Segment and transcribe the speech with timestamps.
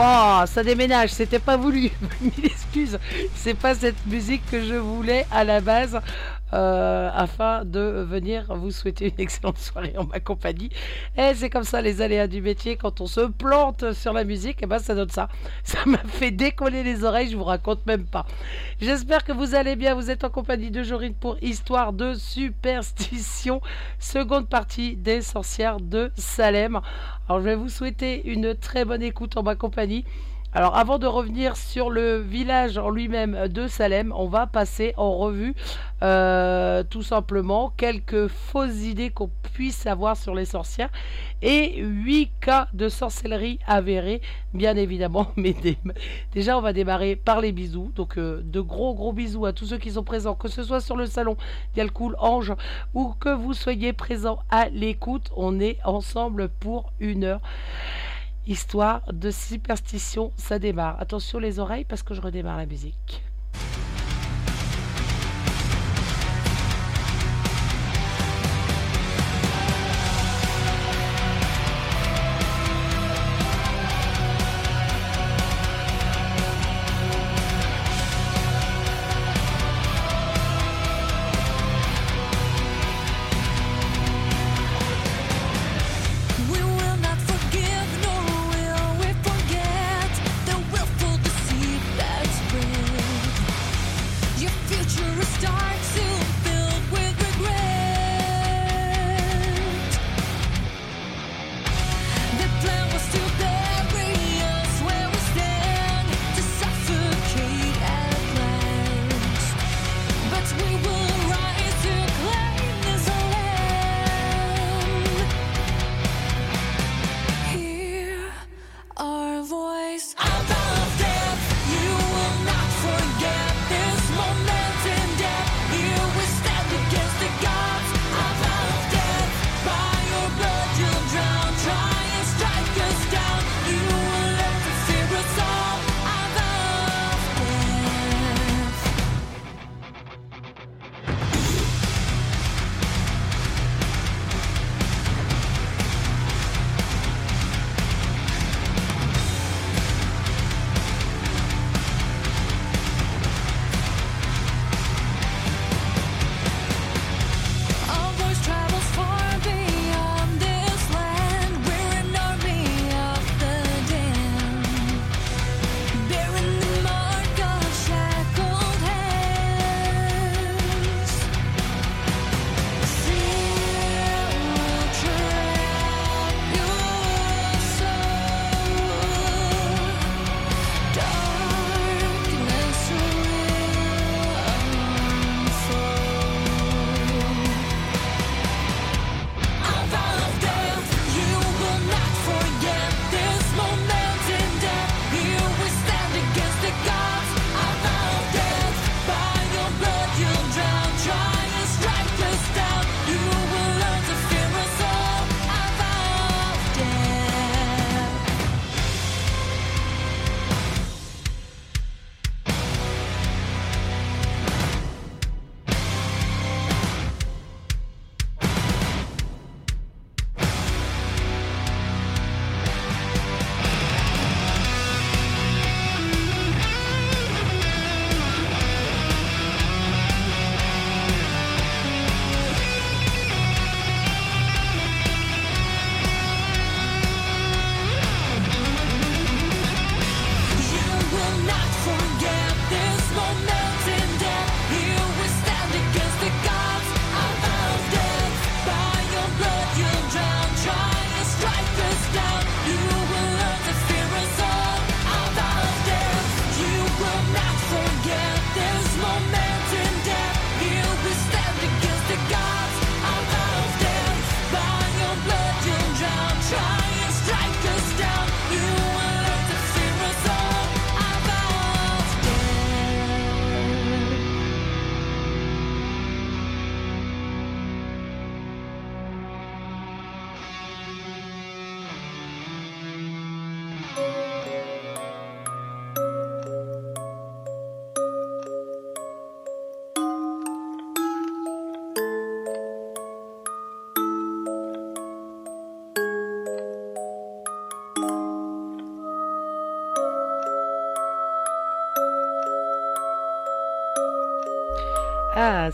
[0.00, 1.90] Waouh, ça déménage, c'était pas voulu.
[2.22, 2.98] Mille excuses,
[3.34, 6.00] c'est pas cette musique que je voulais à la base.
[6.52, 10.68] Euh, afin de venir vous souhaiter une excellente soirée en ma compagnie.
[11.16, 14.56] Et c'est comme ça les aléas du métier, quand on se plante sur la musique,
[14.62, 15.28] et eh ben ça donne ça.
[15.62, 18.26] Ça m'a fait décoller les oreilles, je vous raconte même pas.
[18.80, 23.60] J'espère que vous allez bien, vous êtes en compagnie de Jorine pour Histoire de Superstition,
[24.00, 26.80] seconde partie des sorcières de Salem.
[27.28, 30.04] Alors je vais vous souhaiter une très bonne écoute en ma compagnie.
[30.52, 35.16] Alors avant de revenir sur le village en lui-même de Salem, on va passer en
[35.16, 35.54] revue
[36.02, 40.90] euh, tout simplement quelques fausses idées qu'on puisse avoir sur les sorcières
[41.40, 44.22] et 8 cas de sorcellerie avérés,
[44.52, 45.28] bien évidemment.
[45.36, 45.54] Mais
[46.32, 47.92] déjà on va démarrer par les bisous.
[47.94, 50.80] Donc euh, de gros gros bisous à tous ceux qui sont présents, que ce soit
[50.80, 51.36] sur le salon
[51.74, 52.54] Dialcool Ange
[52.92, 55.30] ou que vous soyez présents à l'écoute.
[55.36, 57.40] On est ensemble pour une heure.
[58.50, 61.00] Histoire de superstition, ça démarre.
[61.00, 63.22] Attention les oreilles parce que je redémarre la musique.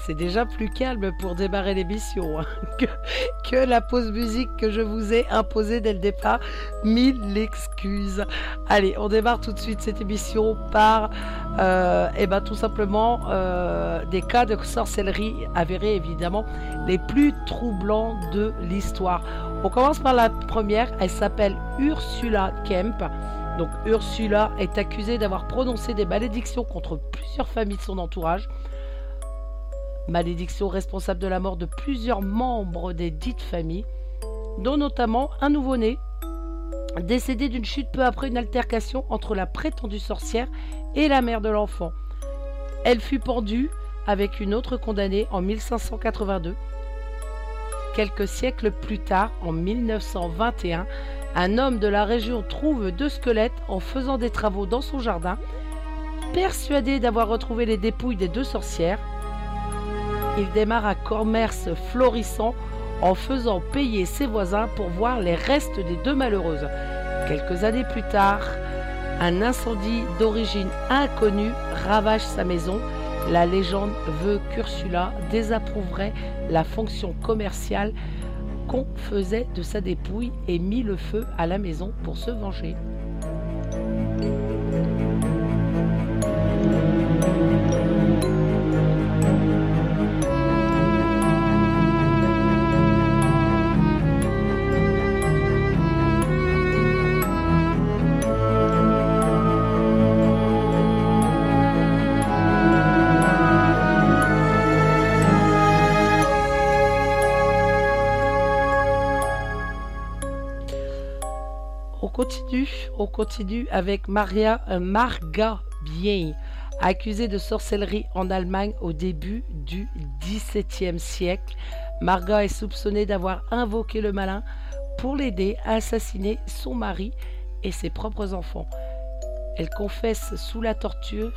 [0.04, 2.44] C'est déjà plus calme pour démarrer l'émission hein,
[3.50, 6.40] que, la pause musique que je vous ai imposée dès le départ.
[6.84, 8.24] Mille excuses.
[8.68, 11.10] Allez, on démarre tout de suite cette émission par,
[11.58, 16.44] euh, eh ben, tout simplement, euh, des cas de sorcellerie avérés, évidemment,
[16.86, 19.22] les plus troublants de l'histoire.
[19.64, 20.92] On commence par la première.
[21.00, 23.02] Elle s'appelle Ursula Kemp.
[23.58, 28.48] Donc Ursula est accusée d'avoir prononcé des malédictions contre plusieurs familles de son entourage.
[30.08, 33.84] Malédiction responsable de la mort de plusieurs membres des dites familles,
[34.58, 35.98] dont notamment un nouveau-né,
[37.00, 40.48] décédé d'une chute peu après une altercation entre la prétendue sorcière
[40.94, 41.92] et la mère de l'enfant.
[42.84, 43.70] Elle fut pendue
[44.06, 46.54] avec une autre condamnée en 1582.
[47.94, 50.86] Quelques siècles plus tard, en 1921,
[51.34, 55.38] un homme de la région trouve deux squelettes en faisant des travaux dans son jardin.
[56.32, 58.98] Persuadé d'avoir retrouvé les dépouilles des deux sorcières,
[60.38, 62.54] il démarre un commerce florissant
[63.02, 66.66] en faisant payer ses voisins pour voir les restes des deux malheureuses.
[67.28, 68.42] Quelques années plus tard,
[69.20, 71.50] un incendie d'origine inconnue
[71.86, 72.78] ravage sa maison.
[73.30, 76.12] La légende veut qu'Ursula désapprouverait
[76.50, 77.92] la fonction commerciale
[78.68, 82.76] qu'on faisait de sa dépouille et mit le feu à la maison pour se venger.
[112.98, 116.32] On continue avec Maria euh, Marga Bien,
[116.80, 119.88] accusée de sorcellerie en Allemagne au début du
[120.20, 121.56] XVIIe siècle.
[122.00, 124.42] Marga est soupçonnée d'avoir invoqué le malin
[124.98, 127.12] pour l'aider à assassiner son mari
[127.62, 128.66] et ses propres enfants.
[129.56, 131.32] Elle confesse sous la torture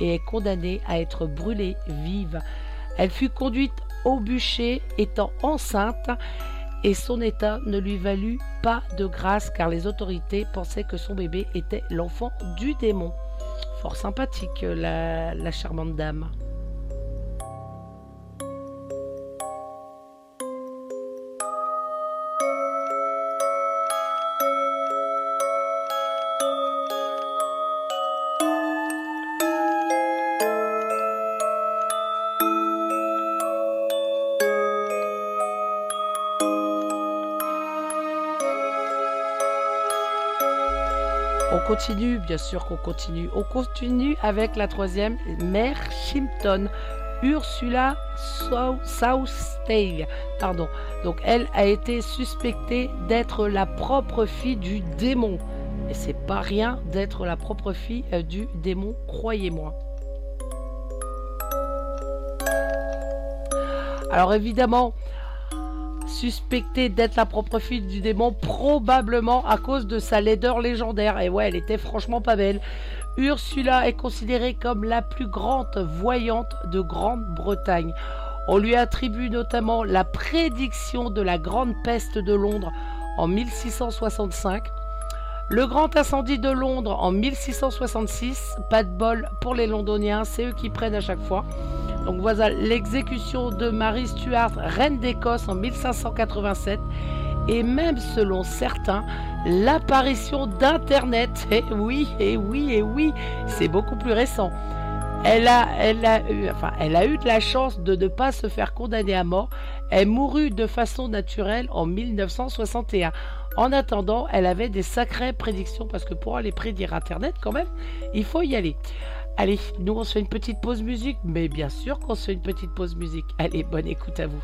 [0.00, 2.40] et est condamnée à être brûlée vive.
[2.98, 3.72] Elle fut conduite
[4.04, 6.10] au bûcher étant enceinte
[6.84, 11.14] et son état ne lui valut pas de grâce car les autorités pensaient que son
[11.14, 13.12] bébé était l'enfant du démon.
[13.80, 16.30] Fort sympathique la, charmante dame.
[41.74, 43.28] Continue, bien sûr qu'on continue.
[43.34, 46.68] On continue avec la troisième, Mère Shimpton,
[47.24, 47.96] Ursula
[48.84, 50.06] Southstale.
[50.38, 50.68] Pardon.
[51.02, 55.38] Donc elle a été suspectée d'être la propre fille du démon.
[55.90, 59.74] Et c'est pas rien d'être la propre fille euh, du démon, croyez-moi.
[64.12, 64.94] Alors évidemment,
[66.14, 71.20] suspectée d'être la propre fille du démon, probablement à cause de sa laideur légendaire.
[71.20, 72.60] Et ouais, elle était franchement pas belle.
[73.16, 77.92] Ursula est considérée comme la plus grande voyante de Grande-Bretagne.
[78.48, 82.72] On lui attribue notamment la prédiction de la grande peste de Londres
[83.18, 84.64] en 1665,
[85.50, 90.52] le grand incendie de Londres en 1666, pas de bol pour les londoniens, c'est eux
[90.52, 91.44] qui prennent à chaque fois.
[92.06, 96.80] Donc voilà l'exécution de Marie Stuart, reine d'Écosse en 1587
[97.48, 99.04] et même selon certains,
[99.46, 101.46] l'apparition d'Internet.
[101.50, 103.12] Et eh oui, et eh oui, et eh oui,
[103.46, 104.50] c'est beaucoup plus récent.
[105.26, 105.66] Elle a,
[106.30, 109.48] eu, elle a eu de la chance de ne pas se faire condamner à mort.
[109.90, 113.10] Elle mourut de façon naturelle en 1961.
[113.56, 117.68] En attendant, elle avait des sacrées prédictions parce que pour aller prédire Internet, quand même,
[118.12, 118.76] il faut y aller.
[119.36, 122.32] Allez, nous on se fait une petite pause musique, mais bien sûr qu'on se fait
[122.32, 123.26] une petite pause musique.
[123.38, 124.42] Allez, bonne écoute à vous.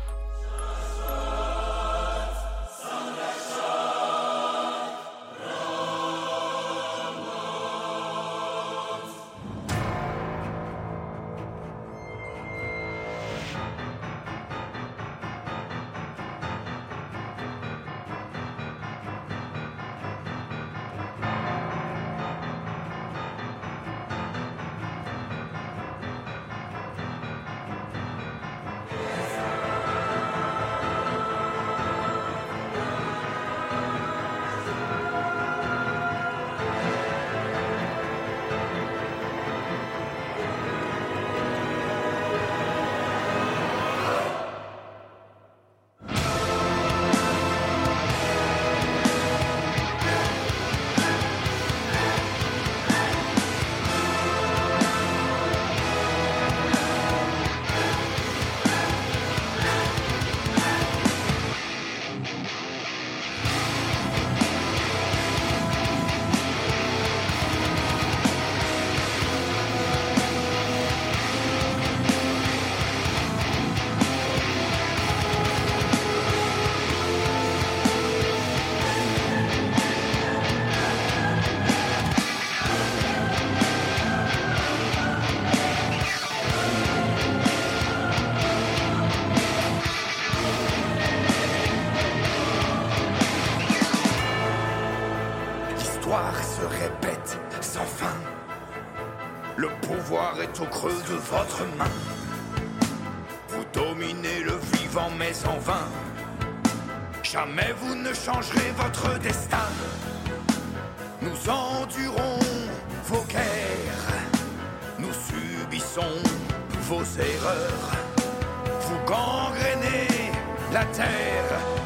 [103.49, 105.87] Vous dominez le vivant mais en vain.
[107.23, 109.69] Jamais vous ne changerez votre destin.
[111.21, 112.39] Nous endurons
[113.05, 114.13] vos guerres.
[114.99, 116.17] Nous subissons
[116.81, 117.91] vos erreurs.
[118.81, 120.31] Vous gangrenez
[120.73, 121.80] la terre.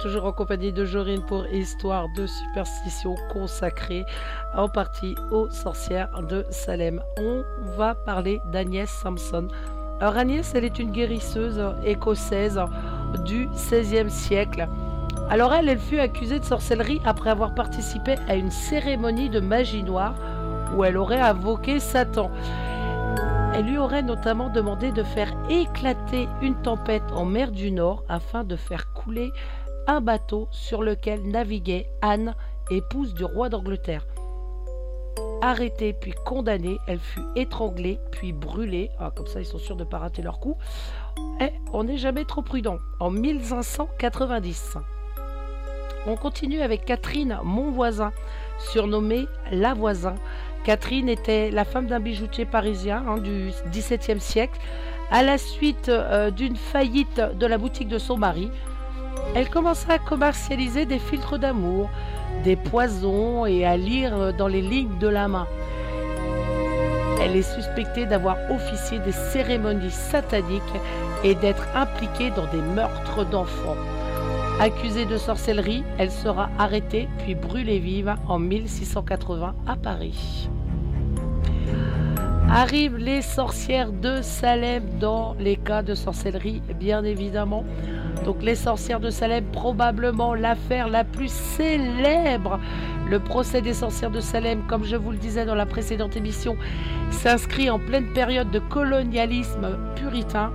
[0.00, 4.06] Toujours en compagnie de Jorine pour Histoire de superstition consacrée
[4.54, 7.02] en partie aux sorcières de Salem.
[7.18, 7.42] On
[7.76, 9.48] va parler d'Agnès Sampson.
[10.00, 12.58] Alors Agnès, elle est une guérisseuse écossaise
[13.26, 14.68] du XVIe siècle.
[15.28, 19.82] Alors elle, elle fut accusée de sorcellerie après avoir participé à une cérémonie de magie
[19.82, 20.14] noire
[20.74, 22.30] où elle aurait invoqué Satan.
[23.54, 28.44] Elle lui aurait notamment demandé de faire éclater une tempête en mer du Nord afin
[28.44, 29.32] de faire couler
[29.86, 32.34] un bateau sur lequel naviguait Anne,
[32.70, 34.06] épouse du roi d'Angleterre.
[35.42, 38.90] Arrêtée puis condamnée, elle fut étranglée puis brûlée.
[38.98, 40.56] Ah, comme ça, ils sont sûrs de ne pas rater leur coup.
[41.40, 42.78] Et on n'est jamais trop prudent.
[43.00, 44.76] En 1590.
[46.06, 48.12] On continue avec Catherine Monvoisin,
[48.58, 50.14] surnommée La Voisin.
[50.64, 54.58] Catherine était la femme d'un bijoutier parisien hein, du XVIIe siècle.
[55.10, 58.50] À la suite euh, d'une faillite de la boutique de son mari,
[59.34, 61.88] elle commença à commercialiser des filtres d'amour,
[62.44, 65.46] des poisons et à lire dans les lignes de la main.
[67.22, 70.62] Elle est suspectée d'avoir officié des cérémonies sataniques
[71.22, 73.76] et d'être impliquée dans des meurtres d'enfants.
[74.58, 80.50] Accusée de sorcellerie, elle sera arrêtée puis brûlée vive en 1680 à Paris.
[82.52, 87.64] Arrivent les sorcières de Salem dans les cas de sorcellerie, bien évidemment.
[88.24, 92.58] Donc les sorcières de Salem, probablement l'affaire la plus célèbre.
[93.08, 96.56] Le procès des sorcières de Salem, comme je vous le disais dans la précédente émission,
[97.12, 100.50] s'inscrit en pleine période de colonialisme puritain.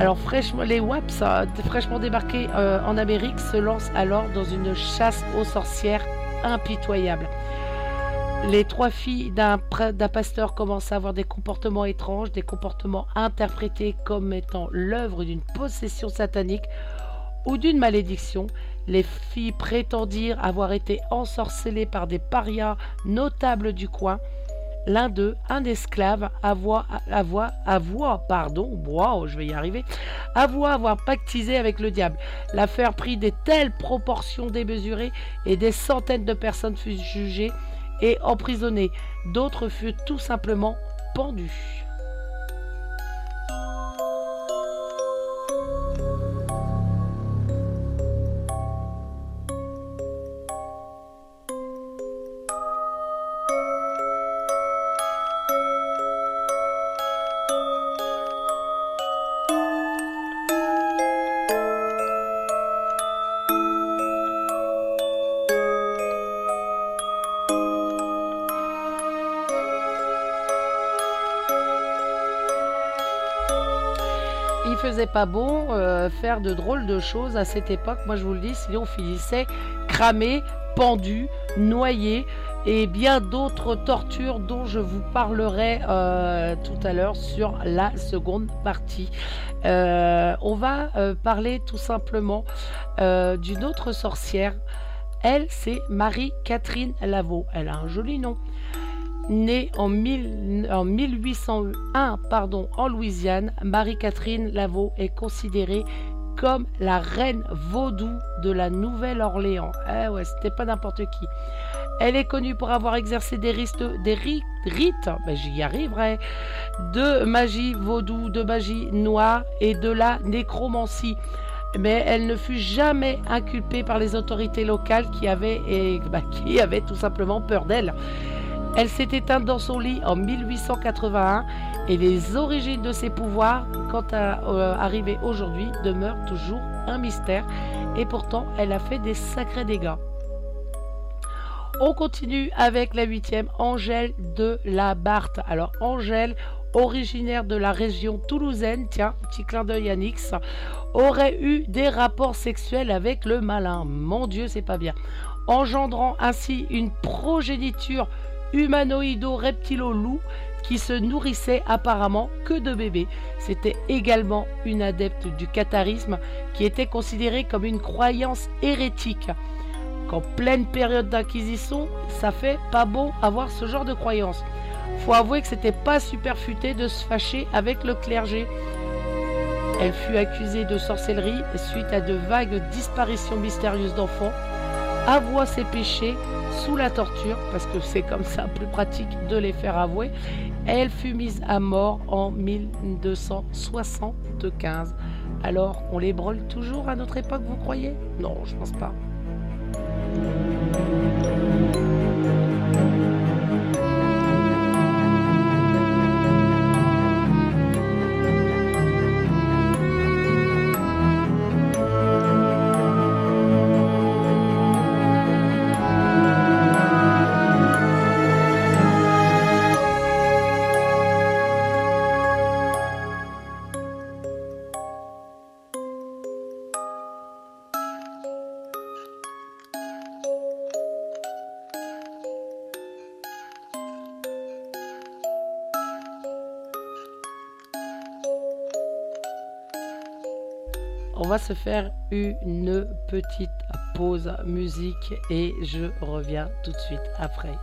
[0.00, 0.18] Alors
[0.64, 5.44] les WAPs, euh, fraîchement débarqués euh, en Amérique, se lancent alors dans une chasse aux
[5.44, 6.04] sorcières
[6.42, 7.28] impitoyable.
[8.50, 9.58] Les trois filles d'un
[10.12, 16.08] pasteur commencent à avoir des comportements étranges, des comportements interprétés comme étant l'œuvre d'une possession
[16.08, 16.64] satanique
[17.46, 18.48] ou d'une malédiction.
[18.86, 22.76] Les filles prétendirent avoir été ensorcelées par des parias
[23.06, 24.18] notables du coin.
[24.86, 26.84] L'un d'eux, un esclave, avoua,
[28.28, 28.82] pardon,
[29.26, 29.84] je vais y arriver,
[30.34, 32.18] avoir pactisé avec le diable.
[32.52, 35.12] L'affaire prit des telles proportions démesurées
[35.46, 37.52] et des centaines de personnes furent jugées
[38.02, 38.90] et emprisonnés.
[39.32, 40.76] D'autres furent tout simplement
[41.14, 41.82] pendus.
[75.12, 77.98] Pas bon euh, faire de drôles de choses à cette époque.
[78.06, 79.46] Moi, je vous le dis, sinon on finissait
[79.88, 80.42] cramé,
[80.76, 82.26] pendu, noyé
[82.64, 88.48] et bien d'autres tortures dont je vous parlerai euh, tout à l'heure sur la seconde
[88.64, 89.10] partie.
[89.64, 90.88] Euh, on va
[91.22, 92.44] parler tout simplement
[92.98, 94.54] d'une autre sorcière.
[95.22, 97.46] Elle, c'est Marie-Catherine Lavaux.
[97.52, 98.36] Elle a un joli nom.
[99.32, 105.86] Née en, 1801 pardon, en Louisiane, Marie-Catherine Lavaux est considérée
[106.36, 108.10] comme la reine vaudou
[108.42, 109.72] de la Nouvelle-Orléans.
[109.88, 111.26] Eh ouais, c'était pas n'importe qui.
[111.98, 116.18] Elle est connue pour avoir exercé des, rites, ben j'y arriverai,
[116.92, 121.16] de magie vaudou, de magie noire et de la nécromancie.
[121.78, 125.62] Mais elle ne fut jamais inculpée par les autorités locales qui avaient,
[126.10, 127.94] ben, qui avaient tout simplement peur d'elle.
[128.76, 131.44] Elle s'est éteinte dans son lit en 1881
[131.88, 137.44] et les origines de ses pouvoirs, quant à euh, arriver aujourd'hui, demeurent toujours un mystère
[137.96, 139.96] et pourtant elle a fait des sacrés dégâts.
[141.80, 145.40] On continue avec la huitième, Angèle de la Barthe.
[145.46, 146.36] Alors Angèle,
[146.74, 150.32] originaire de la région toulousaine, tiens, petit clin d'œil à Nix,
[150.94, 153.84] aurait eu des rapports sexuels avec le malin.
[153.84, 154.94] Mon Dieu, c'est pas bien.
[155.46, 158.08] Engendrant ainsi une progéniture
[158.52, 160.20] humanoïdo-reptilo-loup
[160.62, 163.08] qui se nourrissait apparemment que de bébés.
[163.38, 166.18] C'était également une adepte du catharisme
[166.54, 169.30] qui était considérée comme une croyance hérétique.
[170.08, 174.44] Qu'en pleine période d'inquisition, ça fait pas bon avoir ce genre de croyance.
[175.00, 178.46] Faut avouer que c'était pas super futé de se fâcher avec le clergé.
[179.80, 184.32] Elle fut accusée de sorcellerie suite à de vagues disparitions mystérieuses d'enfants,
[185.08, 186.14] avoua ses péchés
[186.52, 190.12] sous la torture, parce que c'est comme ça plus pratique de les faire avouer.
[190.66, 194.94] Elle fut mise à mort en 1275.
[195.42, 197.94] Alors, on les brûle toujours à notre époque, vous croyez?
[198.20, 198.92] Non, je pense pas.
[241.54, 243.50] Faire une petite
[243.94, 247.56] pause musique et je reviens tout de suite après.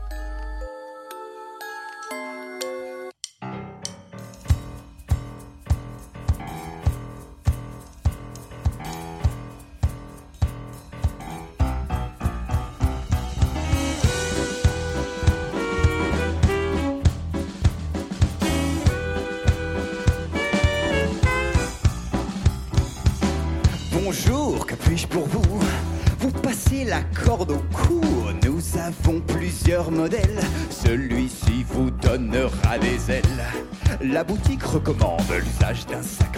[34.19, 36.28] La boutique recommande l'usage d'un sac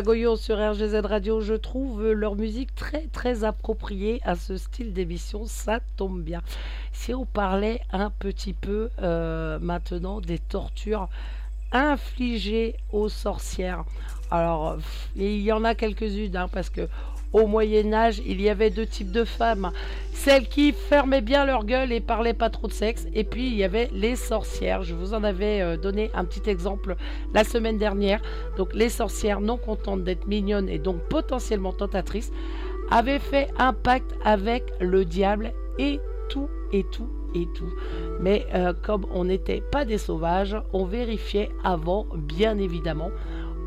[0.00, 5.44] Magoyo sur RGZ Radio, je trouve leur musique très très appropriée à ce style d'émission,
[5.44, 6.40] ça tombe bien.
[6.90, 11.10] Si on parlait un petit peu euh, maintenant des tortures
[11.70, 13.84] infligées aux sorcières.
[14.30, 14.78] Alors,
[15.16, 16.88] il y en a quelques-unes, hein, parce que
[17.32, 19.70] au Moyen Âge, il y avait deux types de femmes.
[20.12, 23.06] Celles qui fermaient bien leur gueule et parlaient pas trop de sexe.
[23.14, 24.82] Et puis il y avait les sorcières.
[24.82, 26.96] Je vous en avais euh, donné un petit exemple
[27.32, 28.20] la semaine dernière.
[28.56, 32.32] Donc les sorcières, non contentes d'être mignonnes et donc potentiellement tentatrices,
[32.90, 37.72] avaient fait un pacte avec le diable et tout et tout et tout.
[38.20, 43.10] Mais euh, comme on n'était pas des sauvages, on vérifiait avant, bien évidemment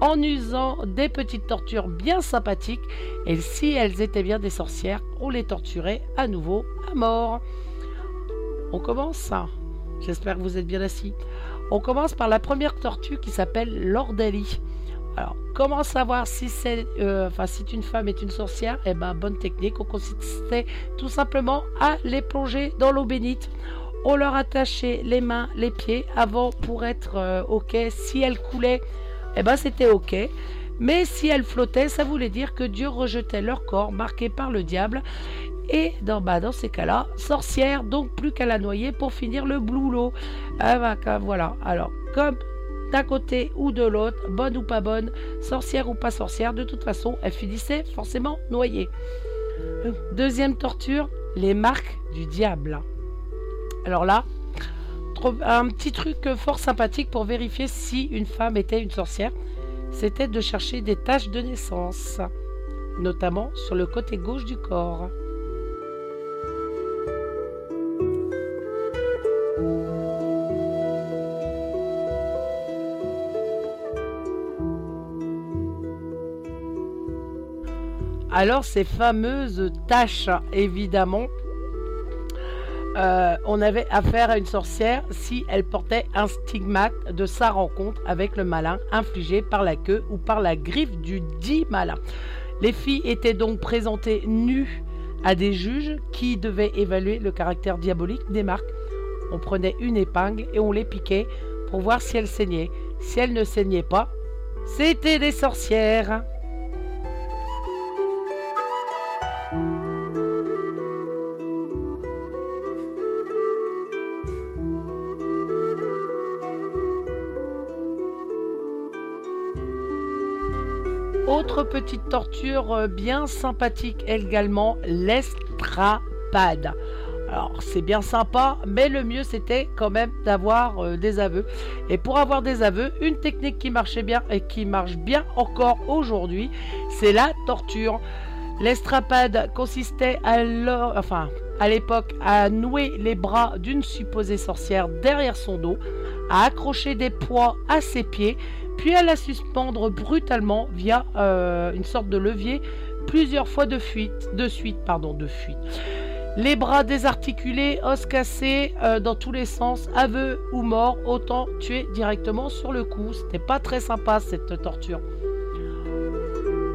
[0.03, 2.83] en usant des petites tortures bien sympathiques.
[3.25, 7.39] Et si elles étaient bien des sorcières, on les torturait à nouveau à mort.
[8.73, 9.31] On commence
[10.01, 11.13] J'espère que vous êtes bien assis.
[11.71, 14.59] On commence par la première tortue qui s'appelle l'ordalie.
[15.15, 18.79] Alors, comment savoir si c'est, euh, enfin, si une femme est une sorcière?
[18.85, 19.79] Eh ben, bonne technique.
[19.79, 20.65] On consistait
[20.97, 23.49] tout simplement à les plonger dans l'eau bénite.
[24.03, 27.77] On leur attachait les mains, les pieds avant pour être euh, ok.
[27.89, 28.81] Si elles coulaient,
[29.35, 30.15] eh ben c'était ok.
[30.79, 34.63] Mais si elles flottaient, ça voulait dire que Dieu rejetait leur corps marqué par le
[34.63, 35.03] diable.
[35.69, 39.59] Et dans, bah, dans ces cas-là, sorcière, donc plus qu'à la noyer pour finir le
[39.59, 40.11] boulot.
[40.59, 41.55] Ah, bah, voilà.
[41.63, 42.35] Alors, comme
[42.91, 46.83] d'un côté ou de l'autre, bonne ou pas bonne, sorcière ou pas sorcière, de toute
[46.83, 48.89] façon, elle finissait forcément noyée.
[50.11, 52.81] Deuxième torture, les marques du diable.
[53.85, 54.25] Alors là,
[55.41, 59.31] un petit truc fort sympathique pour vérifier si une femme était une sorcière,
[59.91, 62.19] c'était de chercher des taches de naissance,
[62.99, 65.09] notamment sur le côté gauche du corps.
[78.31, 81.27] Alors ces fameuses taches, évidemment,
[82.95, 88.01] euh, on avait affaire à une sorcière si elle portait un stigmate de sa rencontre
[88.05, 91.95] avec le malin infligé par la queue ou par la griffe du dit malin.
[92.61, 94.83] Les filles étaient donc présentées nues
[95.23, 98.69] à des juges qui devaient évaluer le caractère diabolique des marques.
[99.31, 101.27] On prenait une épingle et on les piquait
[101.71, 102.69] pour voir si elles saignaient.
[102.99, 104.09] Si elles ne saignaient pas,
[104.65, 106.23] c'était des sorcières.
[121.73, 126.71] Petite torture euh, bien sympathique également, l'estrapade.
[127.27, 131.47] Alors c'est bien sympa, mais le mieux c'était quand même d'avoir euh, des aveux.
[131.89, 135.79] Et pour avoir des aveux, une technique qui marchait bien et qui marche bien encore
[135.87, 136.51] aujourd'hui,
[136.91, 137.99] c'est la torture.
[138.61, 140.19] L'estrapade consistait
[140.95, 145.77] enfin, à l'époque à nouer les bras d'une supposée sorcière derrière son dos,
[146.29, 148.37] à accrocher des poids à ses pieds
[148.77, 152.61] puis à la suspendre brutalement via euh, une sorte de levier
[153.07, 154.77] plusieurs fois de, fuite, de suite.
[155.17, 155.57] De fuite.
[156.35, 161.87] Les bras désarticulés, os cassés euh, dans tous les sens, aveux ou mort, autant tuer
[161.93, 163.13] directement sur le coup.
[163.13, 164.99] C'était pas très sympa cette torture.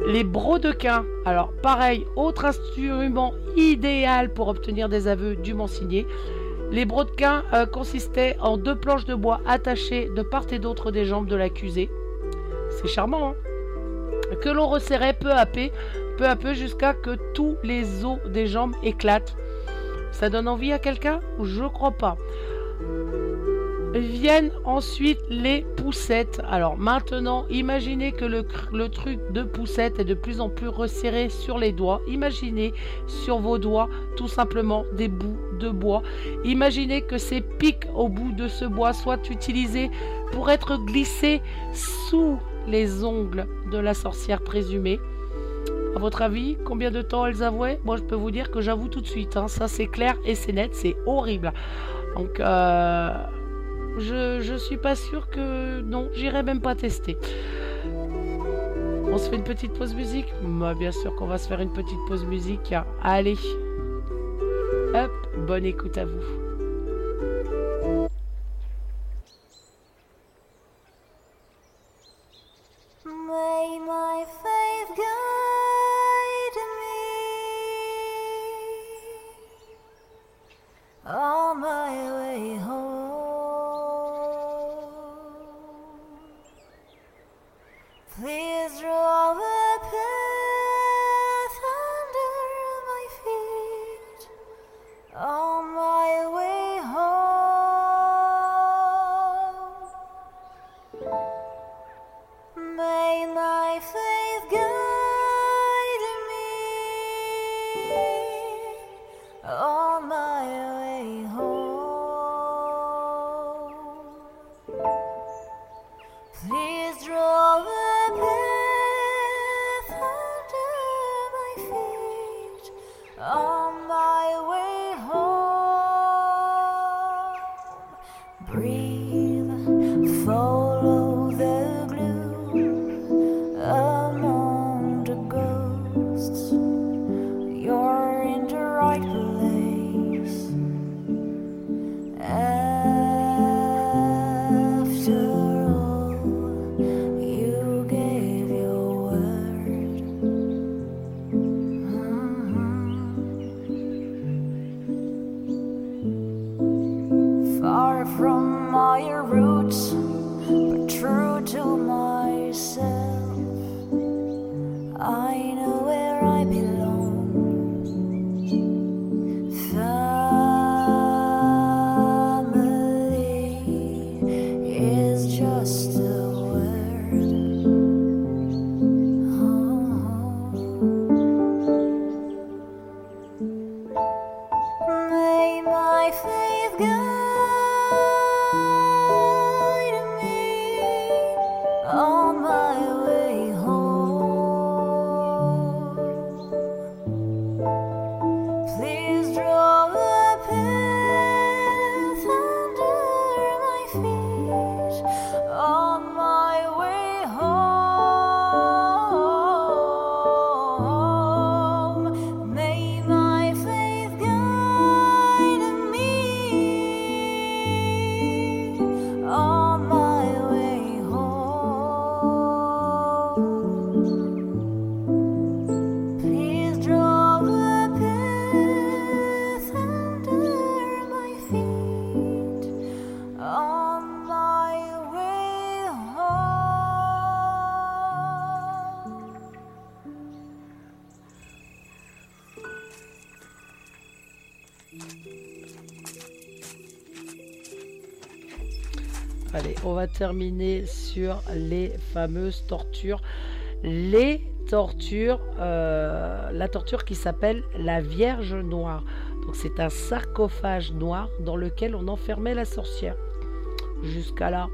[0.07, 6.07] Les brodequins, alors pareil, autre instrument idéal pour obtenir des aveux dûment signés.
[6.71, 11.05] Les brodequins euh, consistaient en deux planches de bois attachées de part et d'autre des
[11.05, 11.89] jambes de l'accusé.
[12.69, 15.69] C'est charmant, hein Que l'on resserrait peu à peu,
[16.17, 19.35] peu à peu jusqu'à que tous les os des jambes éclatent.
[20.11, 21.21] Ça donne envie à quelqu'un?
[21.41, 22.17] Je crois pas.
[23.93, 26.41] Viennent ensuite les poussettes.
[26.47, 28.43] Alors maintenant, imaginez que le,
[28.89, 32.01] truc de poussette est de plus en plus resserré sur les doigts.
[32.07, 32.73] Imaginez
[33.07, 36.03] sur vos doigts tout simplement des bouts bois.
[36.45, 39.91] Imaginez que ces pics au bout de ce bois soient utilisés
[40.31, 41.41] pour être glissés
[41.73, 44.99] sous les ongles de la sorcière présumée.
[45.95, 47.79] À votre avis, combien de temps elles avouaient?
[47.83, 49.37] Moi, je peux vous dire que j'avoue tout de suite.
[49.37, 49.47] Hein.
[49.47, 51.51] ça, c'est clair et c'est net, c'est horrible.
[52.15, 53.11] Donc, euh,
[53.97, 55.81] je, suis pas sûre que.
[55.81, 57.17] Non, j'irai même pas tester.
[59.11, 60.27] On se fait une petite pause musique?
[60.43, 62.73] Moi, Bien sûr qu'on va se faire une petite pause musique.
[63.01, 63.37] Allez.
[64.93, 65.11] Hop,
[65.45, 66.48] bonne écoute à vous.
[159.69, 162.98] but true to myself.
[250.19, 253.21] Terminer sur les fameuses tortures.
[253.83, 259.05] Les tortures, euh, la torture qui s'appelle la Vierge Noire.
[259.45, 263.15] Donc c'est un sarcophage noir dans lequel on enfermait la sorcière.
[264.03, 264.67] Jusqu'à là,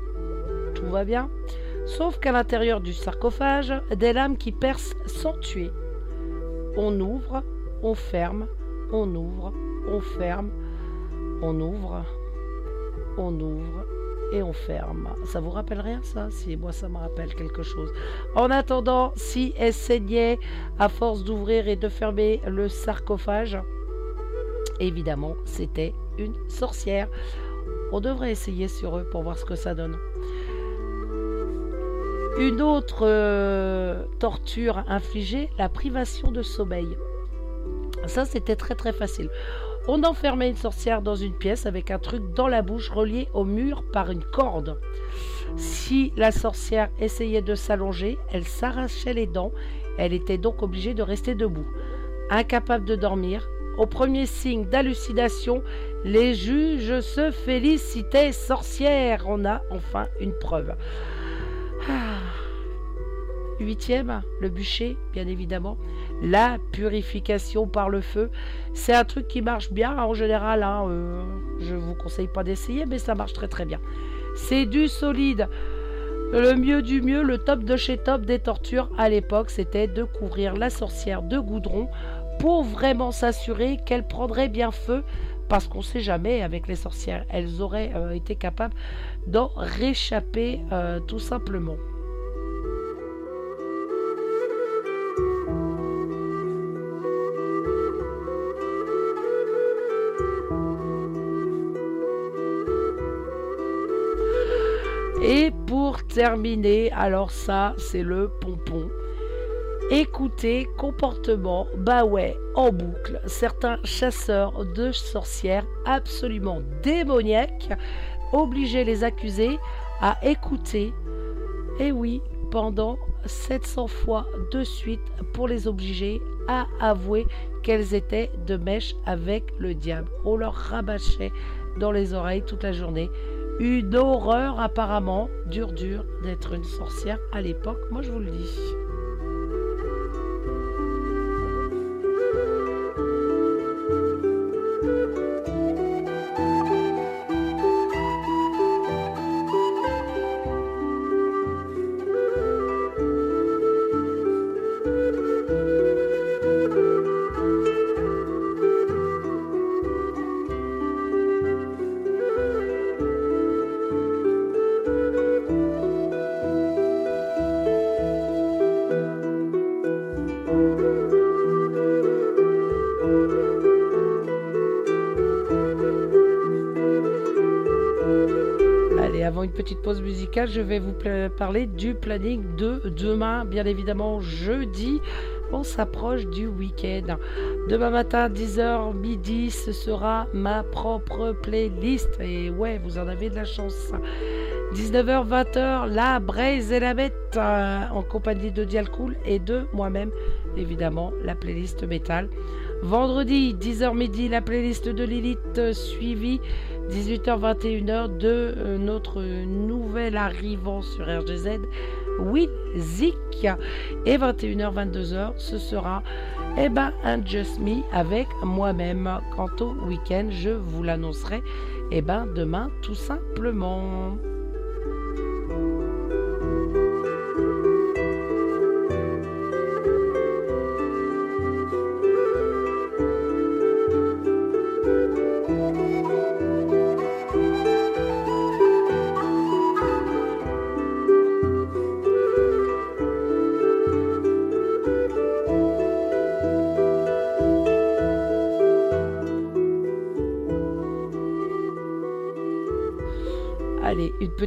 [0.74, 1.30] tout va bien.
[1.86, 5.70] Sauf qu'à l'intérieur du sarcophage, des lames qui percent sans tuer.
[6.76, 7.44] On ouvre,
[7.84, 8.48] on ferme,
[8.92, 9.54] on ouvre,
[9.88, 10.50] on ferme,
[11.44, 12.04] on ouvre,
[13.20, 13.95] on ouvre
[14.42, 15.10] on ferme.
[15.26, 16.30] Ça vous rappelle rien ça?
[16.32, 17.92] Si moi ça me rappelle quelque chose.
[18.36, 20.40] En attendant, si elle saignait
[20.80, 23.58] à force d'ouvrir et de fermer le sarcophage,
[24.80, 27.08] évidemment c'était une sorcière.
[27.92, 29.98] On devrait essayer sur eux pour voir ce que ça donne.
[32.38, 36.98] Une autre euh, torture infligée, la privation de sommeil.
[38.08, 39.30] Ça, c'était très très facile.
[39.88, 43.44] On enfermait une sorcière dans une pièce avec un truc dans la bouche relié au
[43.44, 44.80] mur par une corde.
[45.58, 49.52] Si la sorcière essayait de s'allonger, elle s'arrachait les dents.
[50.00, 51.68] Elle était donc obligée de rester debout.
[52.32, 55.62] Incapable de dormir, au premier signe d'hallucination,
[56.04, 58.32] les juges se félicitaient.
[58.32, 60.76] Sorcière, on a enfin une preuve.
[61.88, 62.22] Ah.
[63.60, 65.78] Huitième, le bûcher, bien évidemment.
[66.22, 68.32] La purification par le feu,
[68.74, 70.64] c'est un truc qui marche bien en général.
[70.64, 71.24] Hein, euh,
[71.60, 73.80] je vous conseille pas d'essayer, mais ça marche très très bien.
[74.36, 75.48] C'est du solide.
[76.32, 80.04] Le mieux du mieux, le top de chez top des tortures à l'époque, c'était de
[80.04, 81.88] couvrir la sorcière de goudron
[82.40, 85.04] pour vraiment s'assurer qu'elle prendrait bien feu
[85.48, 88.74] parce qu'on ne sait jamais avec les sorcières, elles auraient euh, été capables
[89.28, 91.76] d'en réchapper euh, tout simplement.
[105.28, 108.88] Et pour terminer, alors ça, c'est le pompon.
[109.90, 117.70] Écoutez, comportement, bah ouais, en boucle, certains chasseurs de sorcières absolument démoniaques
[118.34, 119.58] obligeaient les accusés
[120.00, 120.94] à écouter,
[121.80, 122.22] et oui,
[122.52, 125.02] pendant 700 fois de suite
[125.34, 127.26] pour les obliger à avouer
[127.64, 130.08] qu'elles étaient de mèche avec le diable.
[130.24, 131.32] On leur rabâchait
[131.80, 133.10] dans les oreilles toute la journée
[133.60, 138.85] une horreur apparemment, dur dur d'être une sorcière à l'époque, moi je vous le dis.
[179.86, 180.96] Pause musicale, je vais vous
[181.38, 185.00] parler du planning de demain, bien évidemment jeudi.
[185.52, 187.18] On s'approche du week-end.
[187.70, 192.10] Demain matin, 10h, midi, ce sera ma propre playlist.
[192.20, 193.92] Et ouais, vous en avez de la chance.
[194.74, 200.10] 19h, 20h, la braise et la bête euh, en compagnie de Dialcool et de moi-même,
[200.58, 202.28] évidemment, la playlist métal.
[202.82, 206.42] Vendredi, 10h midi, la playlist de Lilith suivie
[206.90, 211.60] 18h-21h de euh, notre nouvel arrivant sur RGZ,
[212.20, 213.16] Will Zik.
[214.06, 216.04] Et 21h-22h, ce sera
[216.58, 219.10] eh ben, un Just Me avec moi-même.
[219.36, 221.42] Quant au week-end, je vous l'annoncerai
[221.92, 224.18] eh ben, demain tout simplement.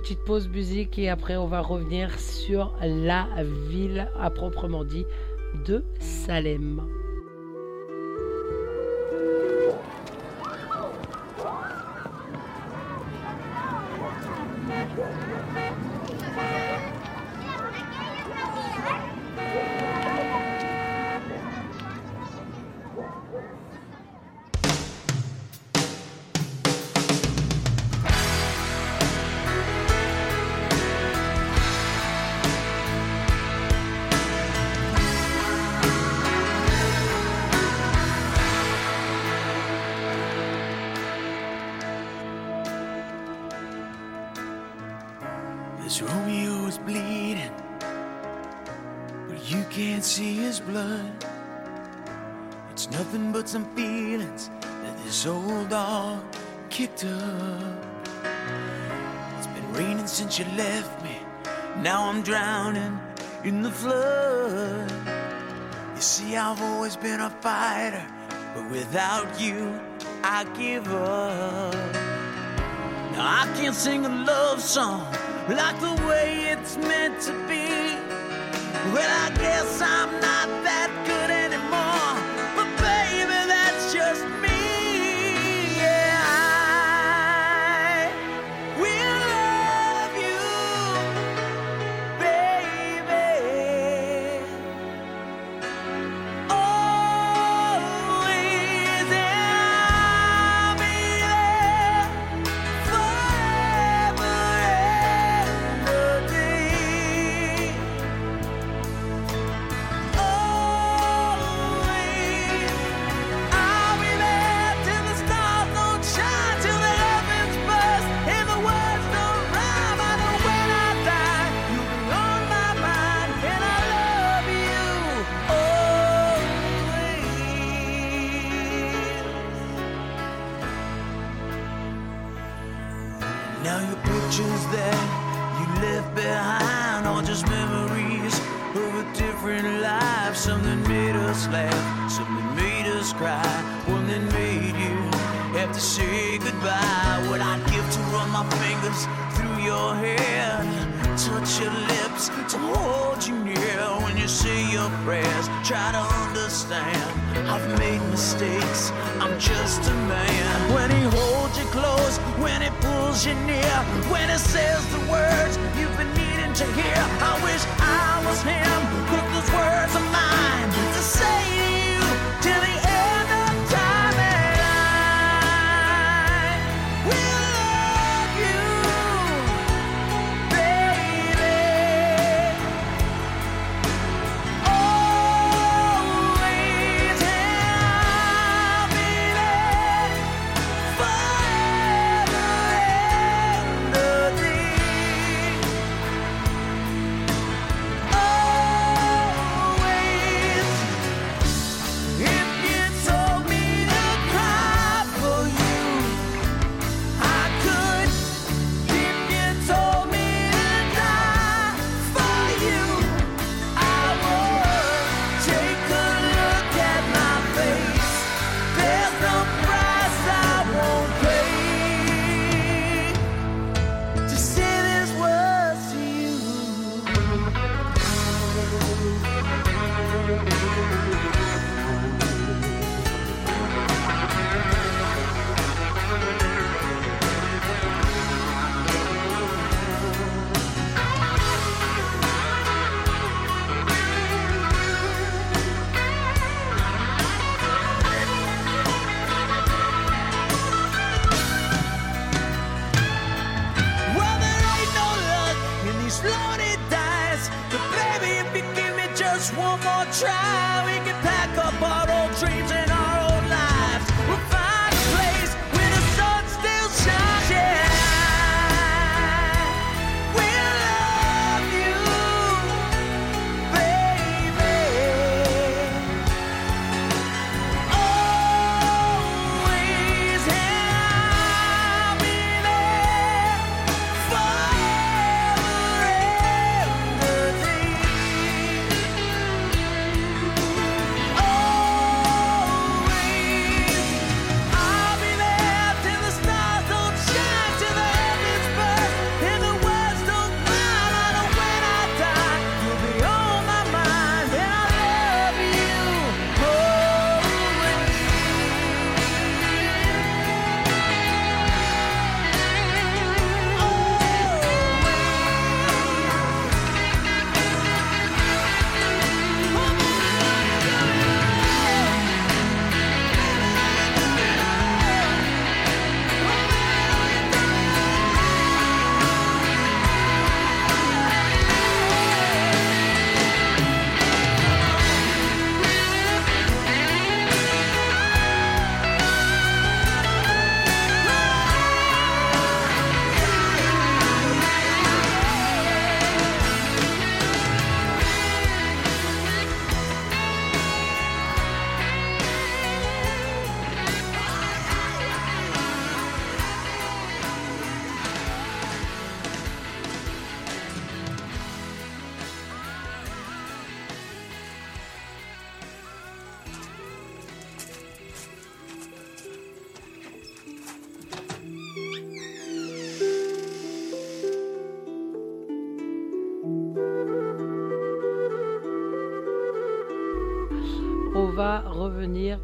[0.01, 3.27] Petite pause musique et après on va revenir sur la
[3.69, 5.05] ville à proprement dit
[5.67, 6.98] de Salem.
[69.29, 69.81] without you,
[70.23, 71.75] I give up.
[73.13, 75.01] Now I can't sing a love song
[75.49, 77.97] like the way it's meant to be.
[78.93, 80.78] Well, I guess I'm not that.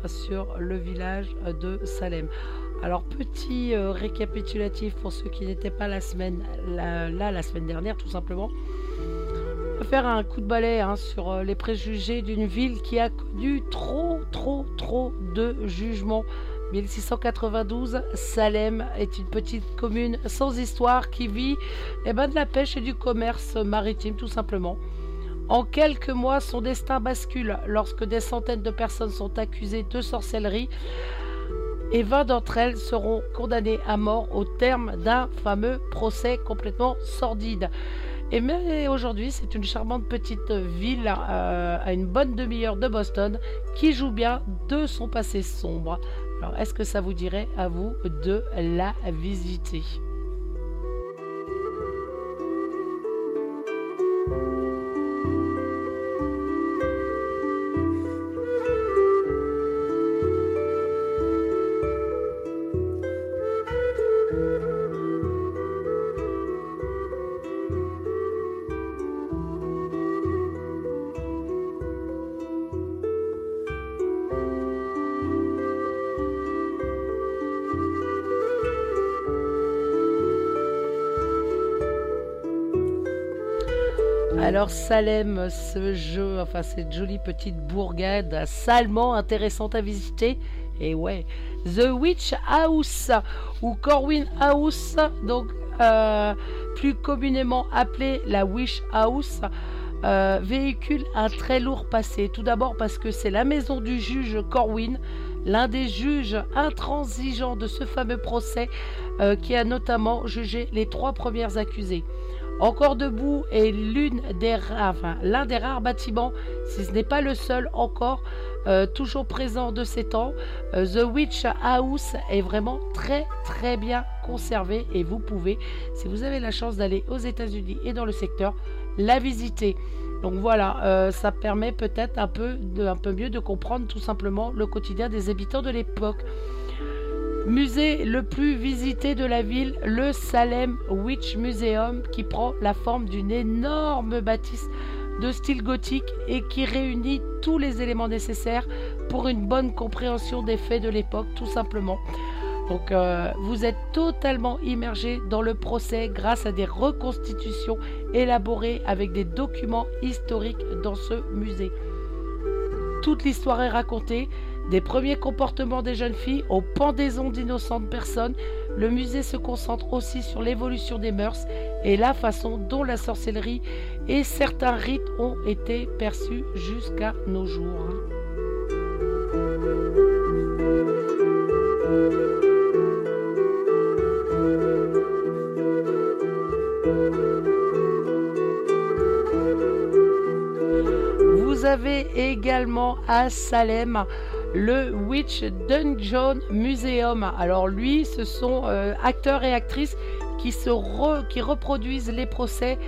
[0.08, 2.28] Sur le village de Salem.
[2.82, 7.96] Alors petit euh, récapitulatif pour ceux qui n'étaient pas la semaine là la semaine dernière
[7.96, 8.50] tout simplement.
[9.74, 12.98] On va faire un coup de balai hein, sur euh, les préjugés d'une ville qui
[12.98, 16.24] a connu trop trop trop de jugements.
[16.72, 21.56] 1692, Salem est une petite commune sans histoire qui vit
[22.04, 24.76] eh ben, de la pêche et du commerce maritime tout simplement.
[25.48, 30.68] En quelques mois, son destin bascule lorsque des centaines de personnes sont accusées de sorcellerie
[31.92, 37.70] et 20 d'entre elles seront condamnées à mort au terme d'un fameux procès complètement sordide.
[38.32, 43.38] Et mais aujourd'hui, c'est une charmante petite ville euh, à une bonne demi-heure de Boston
[43.76, 46.00] qui joue bien de son passé sombre.
[46.42, 49.82] Alors, est-ce que ça vous dirait à vous de la visiter?
[84.64, 90.38] Alors Salem, ce jeu, enfin cette jolie petite bourgade salement intéressante à visiter.
[90.80, 91.26] Et ouais,
[91.66, 93.10] The Witch House
[93.60, 94.96] ou Corwin House,
[95.26, 95.48] donc
[95.82, 96.32] euh,
[96.76, 99.42] plus communément appelée la Wish House,
[100.02, 102.30] euh, véhicule un très lourd passé.
[102.32, 104.98] Tout d'abord parce que c'est la maison du juge Corwin,
[105.44, 108.70] l'un des juges intransigeants de ce fameux procès
[109.20, 112.02] euh, qui a notamment jugé les trois premières accusées.
[112.64, 113.72] Encore debout est
[114.40, 114.56] des
[115.22, 116.32] l'un des rares bâtiments,
[116.66, 118.22] si ce n'est pas le seul encore,
[118.66, 120.32] euh, toujours présent de ces temps.
[120.72, 125.58] Euh, The Witch House est vraiment très très bien conservé et vous pouvez,
[125.94, 128.54] si vous avez la chance d'aller aux États-Unis et dans le secteur,
[128.96, 129.76] la visiter.
[130.22, 134.54] Donc voilà, euh, ça permet peut-être un peu, un peu mieux de comprendre tout simplement
[134.56, 136.24] le quotidien des habitants de l'époque.
[137.46, 143.06] Musée le plus visité de la ville, le Salem Witch Museum, qui prend la forme
[143.06, 144.66] d'une énorme bâtisse
[145.20, 148.66] de style gothique et qui réunit tous les éléments nécessaires
[149.10, 151.98] pour une bonne compréhension des faits de l'époque, tout simplement.
[152.70, 157.76] Donc euh, vous êtes totalement immergé dans le procès grâce à des reconstitutions
[158.14, 161.70] élaborées avec des documents historiques dans ce musée.
[163.02, 164.30] Toute l'histoire est racontée,
[164.70, 168.34] des premiers comportements des jeunes filles aux pendaisons d'innocentes personnes,
[168.76, 171.46] le musée se concentre aussi sur l'évolution des mœurs
[171.84, 173.62] et la façon dont la sorcellerie
[174.08, 177.88] et certains rites ont été perçus jusqu'à nos jours.
[191.36, 194.04] Vous avez également à Salem
[194.54, 197.24] le Witch Dungeon Museum.
[197.38, 199.96] Alors lui, ce sont euh, acteurs et actrices
[200.38, 200.70] qui, se
[201.28, 202.78] qui reproduisent les procès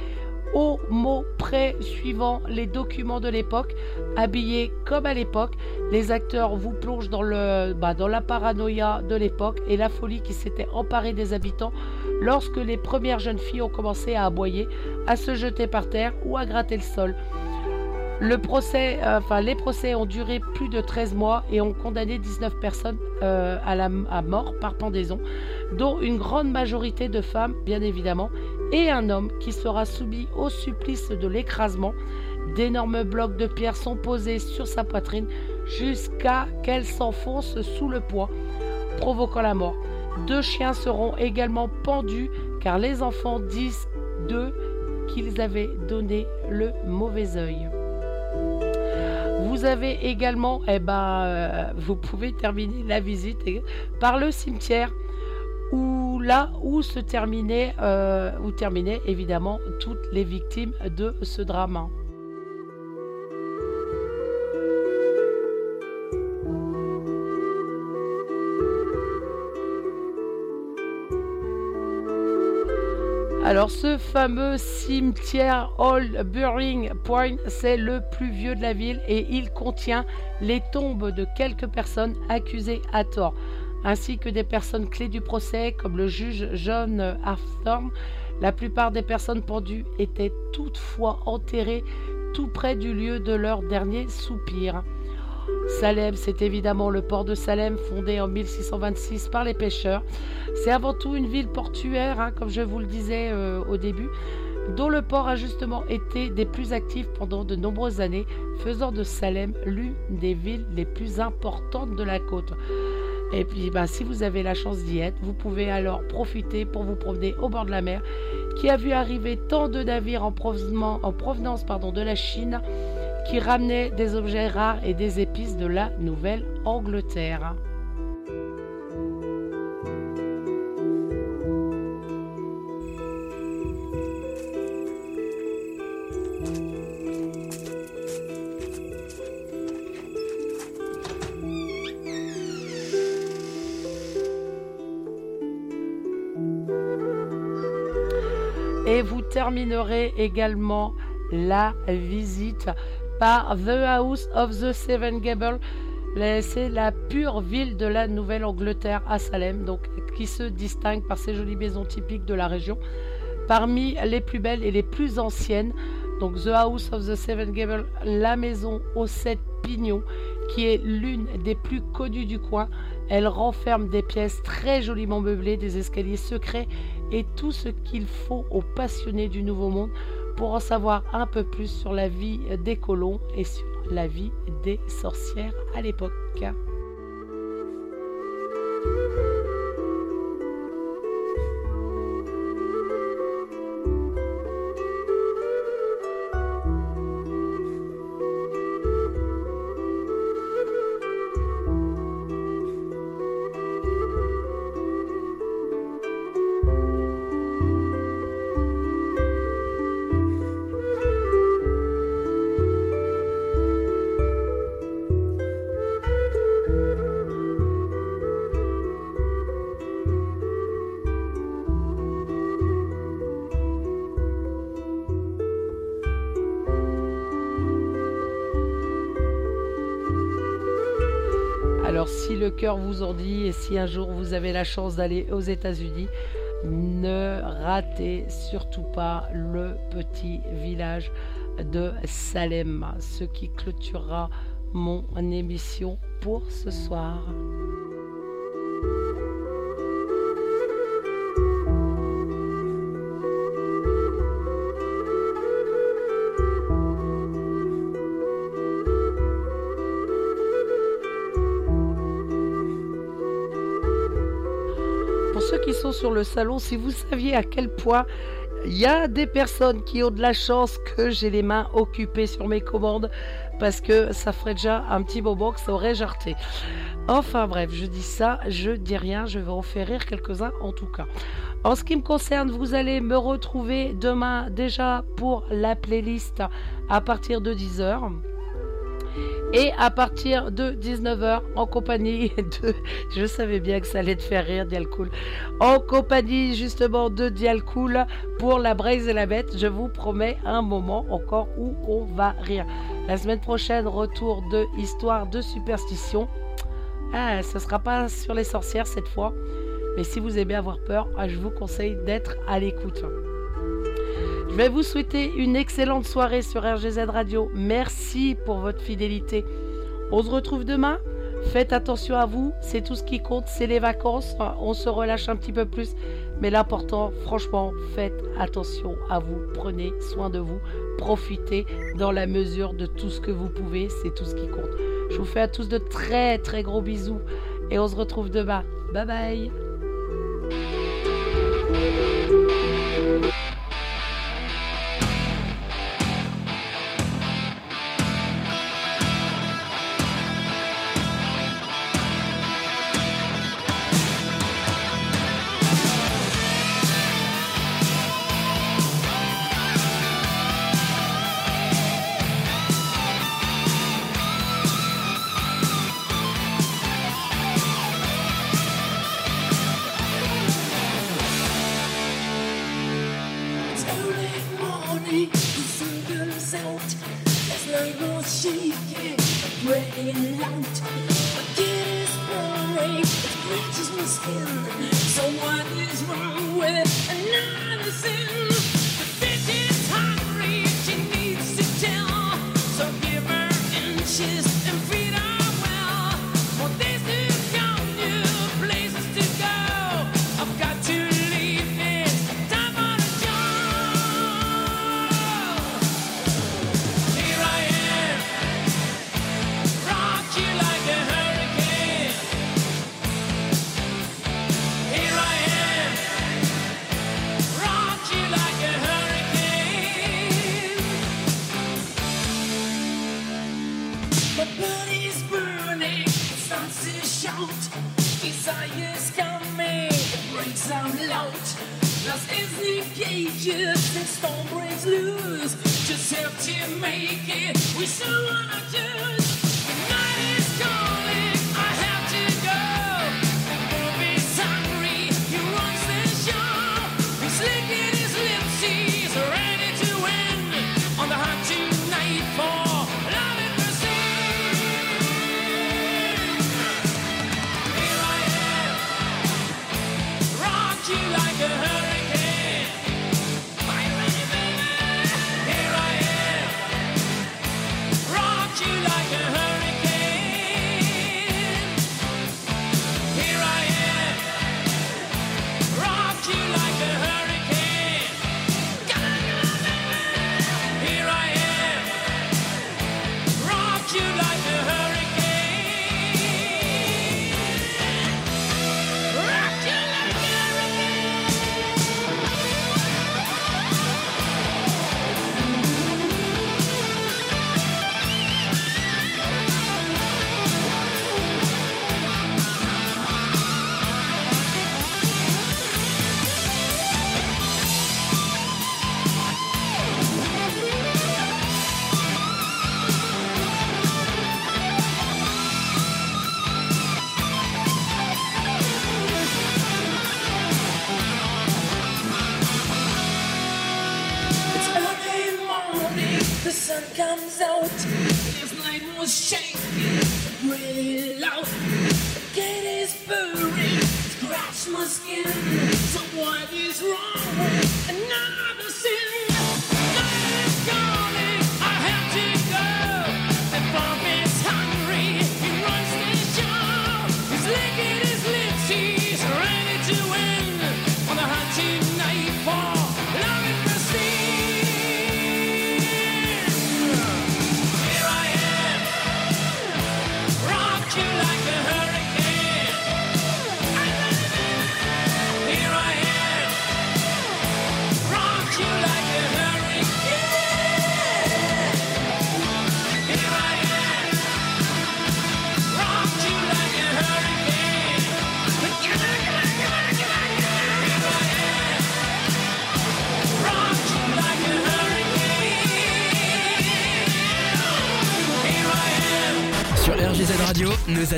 [0.54, 3.74] au mot près suivant les documents de l'époque,
[4.16, 5.54] habillés comme à l'époque.
[5.90, 10.22] Les acteurs vous plongent dans, le, bah, dans la paranoïa de l'époque et la folie
[10.22, 11.72] qui s'était emparée des habitants
[12.20, 14.68] lorsque les premières jeunes filles ont commencé à aboyer,
[15.06, 17.14] à se jeter par terre ou à gratter le sol.
[18.22, 23.58] Euh, les procès ont duré plus de 13 mois et ont condamné 19 personnes euh,
[23.64, 25.20] à mort par pendaison,
[25.76, 28.30] dont une grande majorité de femmes, bien évidemment,
[28.72, 31.92] et un homme qui sera soumis au supplice de l'écrasement.
[32.54, 35.26] D'énormes blocs de pierre sont posés sur sa poitrine
[35.66, 38.30] jusqu'à qu'elle s'enfonce sous le poids,
[38.98, 39.74] provoquant la mort.
[40.26, 42.30] Deux chiens seront également pendus
[42.62, 43.88] car les enfants disent
[44.28, 44.54] d'eux
[45.08, 47.68] qu'ils avaient donné le mauvais œil.
[49.66, 53.38] Vous avez également, eh ben, euh, vous pouvez terminer la visite
[53.98, 54.92] par le cimetière
[55.72, 61.88] où là où se terminaient, euh, où terminaient évidemment toutes les victimes de ce drame.
[73.46, 79.24] Alors ce fameux cimetière Old Burying Point, c'est le plus vieux de la ville et
[79.30, 80.04] il contient
[80.40, 83.34] les tombes de quelques personnes accusées à tort,
[83.84, 87.92] ainsi que des personnes clés du procès comme le juge John Arthorne.
[88.40, 91.84] La plupart des personnes pendues étaient toutefois enterrées
[92.34, 94.82] tout près du lieu de leur dernier soupir.
[95.68, 100.02] Salem, c'est évidemment le port de Salem, fondé en 1626 par les pêcheurs.
[100.54, 104.08] C'est avant tout une ville portuaire, hein, comme je vous le disais euh, au début,
[104.76, 108.26] dont le port a justement été des plus actifs pendant de nombreuses années,
[108.58, 112.52] faisant de Salem l'une des villes les plus importantes de la côte.
[113.32, 116.84] Et puis, bah, si vous avez la chance d'y être, vous pouvez alors profiter pour
[116.84, 118.02] vous promener au bord de la mer,
[118.56, 122.60] qui a vu arriver tant de navires en provenance, de la Chine,
[123.28, 127.54] qui ramenaient des objets rares et des épices de la Nouvelle-Angleterre.
[148.86, 150.94] Et vous terminerez également
[151.32, 152.70] la visite
[153.18, 155.58] par The House of the Seven Gables.
[156.40, 159.64] C'est la pure ville de la Nouvelle-Angleterre à Salem,
[160.16, 162.78] qui se distingue par ses jolies maisons typiques de la région.
[163.48, 165.72] Parmi les plus belles et les plus anciennes,
[166.18, 170.02] The House of the Seven Gables, la maison aux sept pignons,
[170.48, 172.68] qui est l'une des plus connues du coin.
[173.10, 176.66] Elle renferme des pièces très joliment meublées, des escaliers secrets
[177.12, 179.90] et tout ce qu'il faut aux passionnés du Nouveau Monde
[180.36, 184.32] pour en savoir un peu plus sur la vie des colons et sur la vie
[184.62, 186.12] des sorcières à l'époque.
[232.56, 236.08] Cœur vous en dit et si un jour vous avez la chance d'aller aux États-Unis,
[236.64, 241.12] ne ratez surtout pas le petit village
[241.72, 244.30] de Salem, ce qui clôturera
[244.72, 247.18] mon émission pour ce soir.
[265.98, 268.04] Sur le salon, si vous saviez à quel point
[268.64, 272.26] il y a des personnes qui ont de la chance que j'ai les mains occupées
[272.26, 273.10] sur mes commandes
[273.58, 276.34] parce que ça ferait déjà un petit moment que ça aurait jarté.
[277.08, 280.72] Enfin bref, je dis ça, je dis rien, je vais en faire rire quelques-uns en
[280.72, 281.06] tout cas.
[281.64, 286.42] En ce qui me concerne, vous allez me retrouver demain déjà pour la playlist
[286.88, 288.12] à partir de 10h.
[289.52, 292.74] Et à partir de 19h, en compagnie de.
[293.16, 295.10] Je savais bien que ça allait te faire rire, Dialcool.
[295.60, 298.06] En compagnie justement de Dialcool
[298.38, 299.56] pour la braise et la bête.
[299.56, 302.66] Je vous promets un moment encore où on va rire.
[303.08, 306.28] La semaine prochaine, retour de Histoire de superstition.
[307.14, 309.32] Ah, ce sera pas sur les sorcières cette fois.
[309.96, 313.04] Mais si vous aimez avoir peur, ah, je vous conseille d'être à l'écoute.
[314.48, 317.50] Je vais vous souhaiter une excellente soirée sur RGZ Radio.
[317.54, 319.44] Merci pour votre fidélité.
[320.10, 320.98] On se retrouve demain.
[321.52, 324.34] Faites attention à vous, c'est tout ce qui compte, c'est les vacances.
[324.60, 325.94] On se relâche un petit peu plus.
[326.40, 329.40] Mais l'important, franchement, faites attention à vous.
[329.54, 330.58] Prenez soin de vous.
[330.98, 331.66] Profitez
[331.96, 333.88] dans la mesure de tout ce que vous pouvez.
[334.02, 334.70] C'est tout ce qui compte.
[335.10, 337.20] Je vous fais à tous de très très gros bisous.
[337.70, 338.64] Et on se retrouve demain.
[338.92, 339.50] Bye bye.
[380.06, 380.95] saying loud.